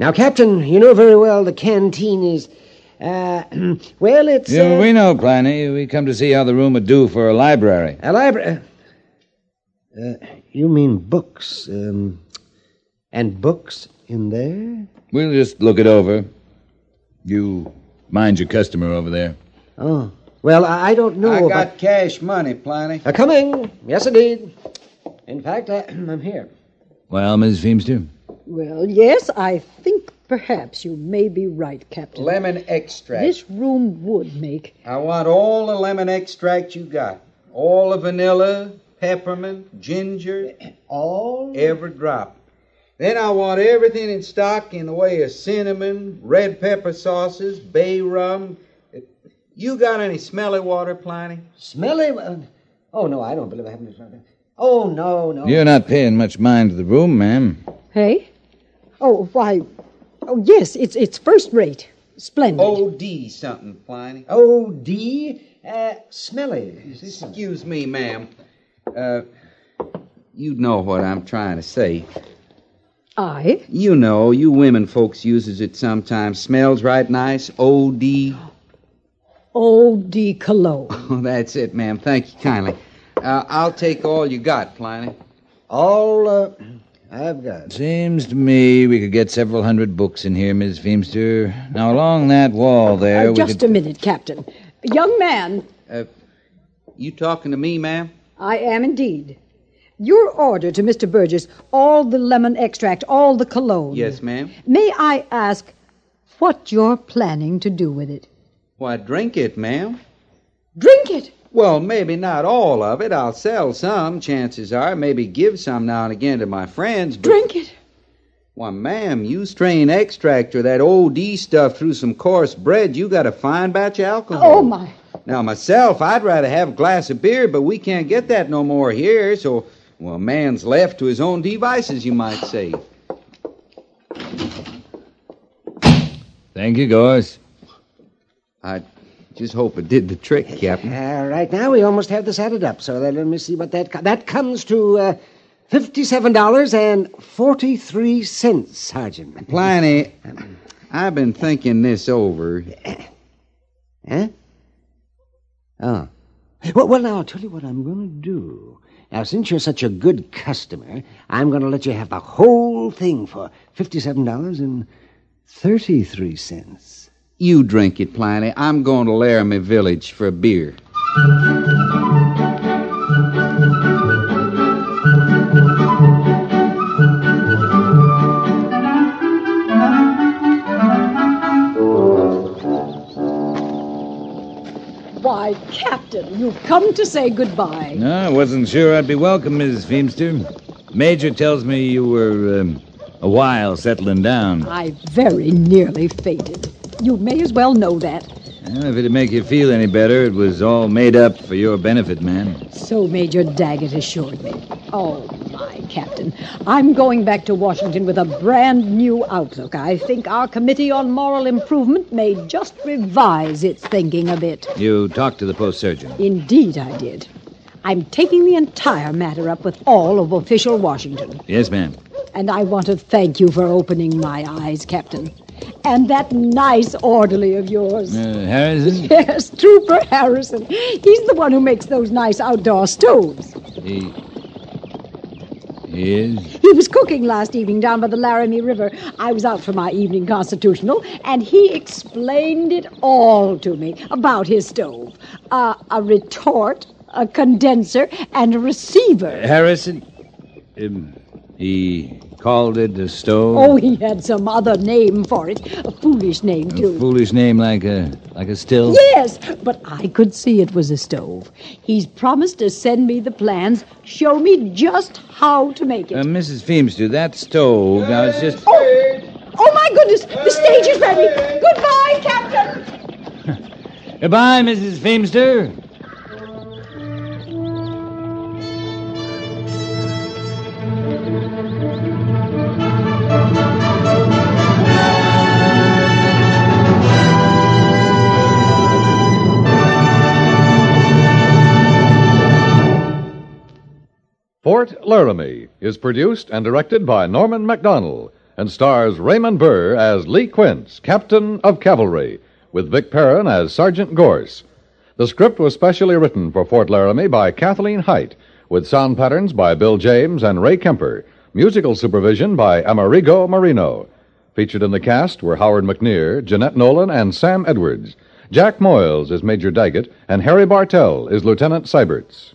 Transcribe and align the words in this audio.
Now, 0.00 0.10
Captain, 0.10 0.66
you 0.66 0.80
know 0.80 0.92
very 0.92 1.14
well 1.14 1.44
the 1.44 1.52
canteen 1.52 2.24
is. 2.24 2.48
Uh, 3.00 3.44
well, 4.00 4.26
it's. 4.26 4.50
Yeah, 4.50 4.74
uh, 4.74 4.80
we 4.80 4.92
know, 4.92 5.14
Pliny. 5.16 5.68
We 5.68 5.86
come 5.86 6.04
to 6.06 6.14
see 6.14 6.32
how 6.32 6.42
the 6.42 6.54
room 6.54 6.72
would 6.72 6.88
do 6.88 7.06
for 7.06 7.28
a 7.28 7.32
library. 7.32 7.96
A 8.02 8.12
library. 8.12 8.60
Uh, 9.96 10.14
you 10.50 10.68
mean 10.68 10.98
books? 10.98 11.68
Um, 11.68 12.20
and 13.12 13.40
books 13.40 13.88
in 14.08 14.30
there? 14.30 14.84
We'll 15.12 15.32
just 15.32 15.60
look 15.60 15.78
it 15.78 15.86
over. 15.86 16.24
You 17.24 17.72
mind 18.10 18.40
your 18.40 18.48
customer 18.48 18.92
over 18.92 19.10
there. 19.10 19.36
Oh. 19.76 20.10
Well, 20.42 20.64
I 20.64 20.90
I 20.90 20.94
don't 20.94 21.16
know. 21.18 21.32
I 21.32 21.38
about- 21.38 21.48
got 21.48 21.78
cash 21.78 22.22
money, 22.22 22.54
Pliny. 22.54 23.00
Uh, 23.04 23.12
coming. 23.12 23.70
Yes, 23.86 24.06
indeed. 24.06 24.54
In 25.26 25.42
fact, 25.42 25.68
I, 25.70 25.80
I'm 25.88 26.20
here. 26.20 26.48
Well, 27.08 27.36
Mrs. 27.36 27.60
Feemster? 27.60 28.06
Well, 28.46 28.88
yes, 28.88 29.30
I 29.36 29.58
think 29.58 30.10
perhaps 30.28 30.84
you 30.84 30.96
may 30.96 31.28
be 31.28 31.46
right, 31.46 31.84
Captain. 31.90 32.24
Lemon 32.24 32.64
extract. 32.68 33.22
This 33.22 33.48
room 33.50 34.02
would 34.04 34.34
make. 34.36 34.76
I 34.84 34.96
want 34.96 35.26
all 35.26 35.66
the 35.66 35.74
lemon 35.74 36.08
extract 36.08 36.74
you 36.74 36.84
got. 36.84 37.20
All 37.52 37.90
the 37.90 37.98
vanilla, 37.98 38.72
peppermint, 39.00 39.80
ginger. 39.80 40.52
All? 40.88 41.52
Every 41.56 41.90
drop. 41.90 42.36
Then 42.98 43.16
I 43.16 43.30
want 43.30 43.60
everything 43.60 44.10
in 44.10 44.22
stock 44.22 44.74
in 44.74 44.86
the 44.86 44.92
way 44.92 45.22
of 45.22 45.30
cinnamon, 45.30 46.18
red 46.22 46.60
pepper 46.60 46.92
sauces, 46.92 47.58
bay 47.60 48.00
rum. 48.00 48.56
You 49.58 49.76
got 49.76 49.98
any 49.98 50.18
smelly 50.18 50.60
water, 50.60 50.94
Pliny? 50.94 51.40
Smelly? 51.56 52.10
uh, 52.10 52.36
Oh, 52.94 53.08
no, 53.08 53.20
I 53.20 53.34
don't 53.34 53.48
believe 53.48 53.66
I 53.66 53.70
haven't. 53.70 54.24
Oh, 54.56 54.88
no, 54.88 55.32
no. 55.32 55.48
You're 55.48 55.64
not 55.64 55.88
paying 55.88 56.16
much 56.16 56.38
mind 56.38 56.70
to 56.70 56.76
the 56.76 56.84
room, 56.84 57.18
ma'am. 57.18 57.64
Hey? 57.90 58.30
Oh, 59.00 59.24
why? 59.32 59.62
Oh, 60.22 60.40
yes, 60.44 60.76
it's 60.76 60.94
it's 60.94 61.18
first 61.18 61.52
rate. 61.52 61.88
Splendid. 62.18 62.60
OD 62.64 63.32
something, 63.32 63.74
Pliny. 63.84 64.24
O.D. 64.28 65.42
Uh, 65.68 65.94
smelly. 66.10 66.80
Excuse 66.92 67.64
me, 67.64 67.84
ma'am. 67.84 68.28
Uh, 68.96 69.22
you 70.34 70.54
know 70.54 70.78
what 70.78 71.00
I'm 71.02 71.24
trying 71.24 71.56
to 71.56 71.62
say. 71.64 72.04
I? 73.16 73.64
You 73.68 73.96
know, 73.96 74.30
you 74.30 74.52
women 74.52 74.86
folks 74.86 75.24
uses 75.24 75.60
it 75.60 75.74
sometimes. 75.74 76.38
Smells 76.38 76.84
right 76.84 77.10
nice. 77.10 77.50
OD. 77.58 78.36
O.D. 79.60 80.34
Cologne. 80.34 80.86
Oh, 81.10 81.20
that's 81.20 81.56
it, 81.56 81.74
ma'am. 81.74 81.98
Thank 81.98 82.32
you 82.32 82.40
kindly. 82.40 82.76
Uh, 83.16 83.42
I'll 83.48 83.72
take 83.72 84.04
all 84.04 84.24
you 84.24 84.38
got, 84.38 84.76
Pliny. 84.76 85.12
All 85.68 86.28
uh, 86.28 86.50
I've 87.10 87.42
got. 87.42 87.72
Seems 87.72 88.26
to 88.26 88.36
me 88.36 88.86
we 88.86 89.00
could 89.00 89.10
get 89.10 89.32
several 89.32 89.64
hundred 89.64 89.96
books 89.96 90.24
in 90.24 90.36
here, 90.36 90.54
Miss 90.54 90.78
Feemster. 90.78 91.52
Now, 91.72 91.90
along 91.92 92.28
that 92.28 92.52
wall 92.52 92.96
there, 92.96 93.28
Uh, 93.28 93.32
we 93.32 93.36
just 93.36 93.58
could... 93.58 93.70
a 93.70 93.72
minute, 93.72 94.00
Captain. 94.00 94.44
Young 94.84 95.18
man, 95.18 95.64
Uh, 95.90 96.04
you 96.96 97.10
talking 97.10 97.50
to 97.50 97.56
me, 97.56 97.78
ma'am? 97.78 98.10
I 98.38 98.58
am 98.58 98.84
indeed. 98.84 99.36
Your 99.98 100.30
order 100.30 100.70
to 100.70 100.82
Mr. 100.84 101.10
Burgess, 101.10 101.48
all 101.72 102.04
the 102.04 102.18
lemon 102.18 102.56
extract, 102.56 103.02
all 103.08 103.36
the 103.36 103.46
cologne. 103.46 103.96
Yes, 103.96 104.22
ma'am. 104.22 104.52
May 104.68 104.92
I 104.96 105.24
ask 105.32 105.72
what 106.38 106.70
you're 106.70 106.96
planning 106.96 107.58
to 107.60 107.70
do 107.70 107.90
with 107.90 108.08
it? 108.08 108.28
Why, 108.78 108.96
drink 108.96 109.36
it, 109.36 109.56
ma'am. 109.56 109.98
Drink 110.78 111.10
it? 111.10 111.32
Well, 111.50 111.80
maybe 111.80 112.14
not 112.14 112.44
all 112.44 112.84
of 112.84 113.00
it. 113.00 113.12
I'll 113.12 113.32
sell 113.32 113.72
some, 113.72 114.20
chances 114.20 114.72
are. 114.72 114.94
Maybe 114.94 115.26
give 115.26 115.58
some 115.58 115.84
now 115.84 116.04
and 116.04 116.12
again 116.12 116.38
to 116.38 116.46
my 116.46 116.64
friends. 116.66 117.16
But... 117.16 117.24
Drink 117.24 117.56
it? 117.56 117.74
Why, 118.54 118.70
ma'am, 118.70 119.24
you 119.24 119.46
strain 119.46 119.90
extract 119.90 120.54
or 120.54 120.62
that 120.62 120.80
OD 120.80 121.38
stuff 121.38 121.76
through 121.76 121.94
some 121.94 122.14
coarse 122.14 122.54
bread, 122.54 122.96
you 122.96 123.08
got 123.08 123.26
a 123.26 123.32
fine 123.32 123.72
batch 123.72 123.98
of 123.98 124.04
alcohol. 124.04 124.58
Oh, 124.58 124.62
my. 124.62 124.90
Now, 125.26 125.42
myself, 125.42 126.00
I'd 126.00 126.22
rather 126.22 126.48
have 126.48 126.68
a 126.68 126.72
glass 126.72 127.10
of 127.10 127.20
beer, 127.20 127.48
but 127.48 127.62
we 127.62 127.78
can't 127.78 128.08
get 128.08 128.28
that 128.28 128.48
no 128.48 128.62
more 128.62 128.92
here, 128.92 129.34
so, 129.34 129.66
well, 129.98 130.18
man's 130.18 130.64
left 130.64 131.00
to 131.00 131.06
his 131.06 131.20
own 131.20 131.42
devices, 131.42 132.04
you 132.04 132.14
might 132.14 132.44
say. 132.44 132.72
Thank 136.54 136.78
you, 136.78 136.88
Goerss. 136.88 137.38
I 138.68 138.82
just 139.34 139.54
hope 139.54 139.78
it 139.78 139.88
did 139.88 140.08
the 140.08 140.16
trick, 140.16 140.46
Captain. 140.46 140.92
Uh, 140.92 141.26
right 141.30 141.50
now, 141.50 141.70
we 141.70 141.82
almost 141.82 142.10
have 142.10 142.26
this 142.26 142.38
added 142.38 142.62
up, 142.62 142.82
so 142.82 142.98
let 142.98 143.14
me 143.14 143.38
see 143.38 143.56
what 143.56 143.70
that 143.70 143.90
co- 143.90 144.02
that 144.02 144.26
comes 144.26 144.62
to 144.66 144.98
uh, 144.98 145.16
fifty-seven 145.68 146.34
dollars 146.34 146.74
and 146.74 147.10
forty-three 147.18 148.24
cents, 148.24 148.78
Sergeant. 148.78 149.48
Pliny, 149.48 150.12
I've 150.90 151.14
been 151.14 151.32
thinking 151.32 151.82
this 151.82 152.08
over. 152.08 152.64
Huh? 154.08 154.28
Oh. 155.80 156.08
Well, 156.74 156.88
well, 156.88 157.02
now 157.02 157.16
I'll 157.16 157.24
tell 157.24 157.42
you 157.42 157.50
what 157.50 157.62
I'm 157.62 157.84
going 157.84 158.08
to 158.08 158.14
do. 158.22 158.78
Now, 159.12 159.22
since 159.24 159.50
you're 159.50 159.60
such 159.60 159.82
a 159.82 159.90
good 159.90 160.32
customer, 160.32 161.02
I'm 161.28 161.50
going 161.50 161.60
to 161.60 161.68
let 161.68 161.84
you 161.84 161.92
have 161.92 162.08
the 162.08 162.18
whole 162.18 162.90
thing 162.90 163.26
for 163.26 163.50
fifty-seven 163.74 164.24
dollars 164.24 164.60
and 164.60 164.86
thirty-three 165.46 166.36
cents. 166.36 167.07
You 167.40 167.62
drink 167.62 168.00
it, 168.00 168.14
Pliny. 168.14 168.52
I'm 168.56 168.82
going 168.82 169.06
to 169.06 169.12
Laramie 169.12 169.58
Village 169.58 170.10
for 170.10 170.26
a 170.26 170.32
beer. 170.32 170.74
Why, 185.22 185.54
Captain, 185.70 186.40
you've 186.40 186.60
come 186.64 186.92
to 186.94 187.06
say 187.06 187.30
goodbye. 187.30 187.94
No, 187.96 188.16
I 188.16 188.28
wasn't 188.30 188.66
sure 188.66 188.96
I'd 188.96 189.06
be 189.06 189.14
welcome, 189.14 189.60
Mrs. 189.60 189.84
Feemster. 189.84 190.92
Major 190.92 191.30
tells 191.30 191.64
me 191.64 191.88
you 191.88 192.04
were 192.04 192.62
um, 192.62 192.82
a 193.20 193.28
while 193.28 193.76
settling 193.76 194.22
down. 194.22 194.66
I 194.66 194.90
very 195.12 195.52
nearly 195.52 196.08
fainted. 196.08 196.72
You 197.00 197.16
may 197.16 197.40
as 197.42 197.52
well 197.52 197.74
know 197.74 197.98
that. 198.00 198.26
Well, 198.66 198.84
if 198.84 198.96
it'd 198.96 199.12
make 199.12 199.30
you 199.30 199.44
feel 199.44 199.70
any 199.70 199.86
better, 199.86 200.24
it 200.24 200.34
was 200.34 200.60
all 200.60 200.88
made 200.88 201.14
up 201.14 201.38
for 201.38 201.54
your 201.54 201.78
benefit, 201.78 202.20
ma'am. 202.20 202.70
So 202.72 203.06
Major 203.06 203.44
Daggett 203.44 203.92
assured 203.94 204.42
me. 204.42 204.52
Oh, 204.92 205.26
my 205.52 205.80
Captain. 205.88 206.34
I'm 206.66 206.92
going 206.92 207.24
back 207.24 207.44
to 207.46 207.54
Washington 207.54 208.04
with 208.04 208.18
a 208.18 208.24
brand 208.24 208.96
new 208.98 209.24
outlook. 209.26 209.74
I 209.74 209.96
think 209.96 210.26
our 210.26 210.48
Committee 210.48 210.90
on 210.90 211.10
Moral 211.10 211.46
Improvement 211.46 212.12
may 212.12 212.34
just 212.46 212.74
revise 212.84 213.62
its 213.64 213.82
thinking 213.86 214.28
a 214.28 214.36
bit. 214.36 214.66
You 214.76 215.08
talked 215.08 215.38
to 215.38 215.46
the 215.46 215.54
post 215.54 215.80
surgeon. 215.80 216.12
Indeed, 216.18 216.78
I 216.78 216.96
did. 216.98 217.28
I'm 217.84 218.04
taking 218.06 218.44
the 218.44 218.56
entire 218.56 219.12
matter 219.12 219.48
up 219.48 219.64
with 219.64 219.80
all 219.86 220.18
of 220.20 220.32
official 220.32 220.76
Washington. 220.78 221.40
Yes, 221.46 221.70
ma'am. 221.70 221.96
And 222.34 222.50
I 222.50 222.64
want 222.64 222.86
to 222.86 222.96
thank 222.96 223.40
you 223.40 223.48
for 223.48 223.64
opening 223.64 224.18
my 224.18 224.44
eyes, 224.46 224.84
Captain. 224.84 225.32
And 225.84 226.08
that 226.08 226.30
nice 226.32 226.94
orderly 226.96 227.54
of 227.54 227.68
yours. 227.68 228.14
Uh, 228.16 228.44
Harrison? 228.46 229.04
Yes, 229.10 229.50
Trooper 229.50 230.00
Harrison. 230.10 230.66
He's 230.66 231.26
the 231.26 231.34
one 231.34 231.52
who 231.52 231.60
makes 231.60 231.86
those 231.86 232.10
nice 232.10 232.40
outdoor 232.40 232.86
stoves. 232.86 233.52
He. 233.82 234.12
He 235.86 236.14
is? 236.20 236.40
He 236.58 236.72
was 236.72 236.86
cooking 236.86 237.24
last 237.24 237.56
evening 237.56 237.80
down 237.80 238.00
by 238.00 238.06
the 238.08 238.16
Laramie 238.16 238.60
River. 238.60 238.92
I 239.18 239.32
was 239.32 239.44
out 239.44 239.60
for 239.60 239.72
my 239.72 239.90
evening 239.90 240.26
constitutional, 240.26 241.02
and 241.24 241.42
he 241.42 241.72
explained 241.72 242.72
it 242.72 242.86
all 243.00 243.58
to 243.60 243.74
me 243.76 243.96
about 244.10 244.46
his 244.46 244.68
stove 244.68 245.16
uh, 245.50 245.74
a 245.90 246.02
retort, 246.02 246.86
a 247.14 247.26
condenser, 247.26 248.08
and 248.32 248.54
a 248.54 248.58
receiver. 248.58 249.30
Harrison? 249.30 250.04
Um, 250.80 251.14
He 251.56 252.20
called 252.38 252.78
it 252.78 252.98
a 252.98 253.08
stove? 253.08 253.56
Oh, 253.56 253.76
he 253.76 253.96
had 253.96 254.24
some 254.24 254.48
other 254.48 254.76
name 254.76 255.24
for 255.24 255.48
it. 255.48 255.60
A 255.86 255.90
foolish 255.90 256.42
name, 256.42 256.70
too. 256.70 256.96
A 256.96 256.98
foolish 256.98 257.32
name 257.32 257.58
like 257.58 257.84
a 257.84 258.10
like 258.34 258.48
a 258.48 258.56
still? 258.56 258.94
Yes, 258.94 259.38
but 259.62 259.80
I 259.84 260.08
could 260.08 260.34
see 260.34 260.60
it 260.60 260.72
was 260.74 260.90
a 260.90 260.96
stove. 260.96 261.50
He's 261.82 262.06
promised 262.06 262.58
to 262.58 262.70
send 262.70 263.06
me 263.06 263.20
the 263.20 263.30
plans, 263.30 263.84
show 264.04 264.38
me 264.38 264.70
just 264.70 265.18
how 265.28 265.72
to 265.72 265.84
make 265.84 266.12
it. 266.12 266.16
Uh, 266.16 266.22
Mrs. 266.22 266.62
Feemster, 266.62 267.10
that 267.10 267.34
stove, 267.34 268.04
I 268.04 268.26
was 268.26 268.40
just... 268.40 268.64
Oh, 268.66 269.20
oh 269.58 269.72
my 269.74 269.90
goodness, 269.94 270.24
the 270.24 270.50
stage 270.50 270.86
is 270.86 271.00
ready. 271.00 271.26
Goodbye, 271.60 272.20
Captain. 272.22 274.18
Goodbye, 274.20 274.62
Mrs. 274.62 274.98
Feemster. 274.98 275.87
Fort 294.78 295.04
Laramie 295.04 295.66
is 295.80 295.98
produced 295.98 296.50
and 296.50 296.64
directed 296.64 297.04
by 297.04 297.26
Norman 297.26 297.66
Macdonnell 297.66 298.30
and 298.56 298.70
stars 298.70 299.18
Raymond 299.18 299.58
Burr 299.58 299.96
as 299.96 300.28
Lee 300.28 300.46
Quince, 300.46 301.00
Captain 301.00 301.60
of 301.64 301.80
Cavalry, 301.80 302.38
with 302.70 302.88
Vic 302.88 303.10
Perrin 303.10 303.48
as 303.48 303.72
Sergeant 303.72 304.14
Goerss. 304.14 304.62
The 305.16 305.26
script 305.26 305.58
was 305.58 305.74
specially 305.74 306.16
written 306.16 306.52
for 306.52 306.64
Fort 306.64 306.90
Laramie 306.90 307.26
by 307.26 307.50
Kathleen 307.50 307.98
Hite, 307.98 308.36
with 308.68 308.86
sound 308.86 309.16
patterns 309.16 309.52
by 309.52 309.74
Bill 309.74 309.96
James 309.96 310.44
and 310.44 310.62
Ray 310.62 310.76
Kemper, 310.76 311.24
musical 311.52 311.96
supervision 311.96 312.54
by 312.54 312.82
Amerigo 312.82 313.48
Moreno. 313.48 314.06
Featured 314.54 314.84
in 314.84 314.92
the 314.92 315.00
cast 315.00 315.42
were 315.42 315.56
Howard 315.56 315.82
McNear, 315.82 316.40
Jeanette 316.44 316.76
Nolan, 316.76 317.10
and 317.10 317.34
Sam 317.34 317.64
Edwards. 317.66 318.14
Jack 318.52 318.78
Moyles 318.78 319.32
is 319.32 319.42
Major 319.42 319.72
Daggett, 319.72 320.12
and 320.28 320.40
Harry 320.42 320.66
Bartell 320.66 321.26
is 321.26 321.44
Lieutenant 321.44 321.88
Siberts. 321.88 322.54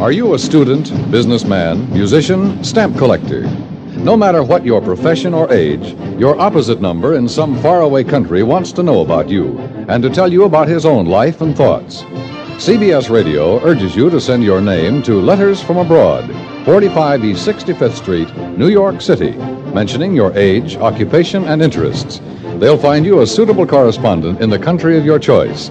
Are 0.00 0.12
you 0.12 0.34
a 0.34 0.38
student, 0.38 0.92
businessman, 1.10 1.90
musician, 1.92 2.62
stamp 2.62 2.96
collector? 2.96 3.42
No 3.96 4.16
matter 4.16 4.42
what 4.42 4.64
your 4.64 4.80
profession 4.80 5.32
or 5.32 5.50
age, 5.52 5.96
your 6.18 6.38
opposite 6.38 6.80
number 6.80 7.14
in 7.14 7.28
some 7.28 7.60
faraway 7.62 8.04
country 8.04 8.42
wants 8.42 8.72
to 8.72 8.82
know 8.82 9.00
about 9.00 9.28
you 9.28 9.58
and 9.88 10.02
to 10.02 10.10
tell 10.10 10.32
you 10.32 10.44
about 10.44 10.68
his 10.68 10.84
own 10.84 11.06
life 11.06 11.40
and 11.40 11.56
thoughts. 11.56 12.02
CBS 12.58 13.10
Radio 13.10 13.58
urges 13.64 13.96
you 13.96 14.10
to 14.10 14.20
send 14.20 14.44
your 14.44 14.60
name 14.60 15.02
to 15.02 15.20
Letters 15.20 15.62
from 15.62 15.78
Abroad, 15.78 16.24
45 16.64 17.24
East 17.24 17.46
65th 17.46 17.96
Street, 17.96 18.36
New 18.58 18.68
York 18.68 19.00
City, 19.00 19.32
mentioning 19.72 20.14
your 20.14 20.36
age, 20.36 20.76
occupation, 20.76 21.44
and 21.44 21.62
interests. 21.62 22.20
They'll 22.58 22.78
find 22.78 23.04
you 23.04 23.22
a 23.22 23.26
suitable 23.26 23.66
correspondent 23.66 24.40
in 24.40 24.50
the 24.50 24.58
country 24.58 24.98
of 24.98 25.04
your 25.04 25.18
choice. 25.18 25.70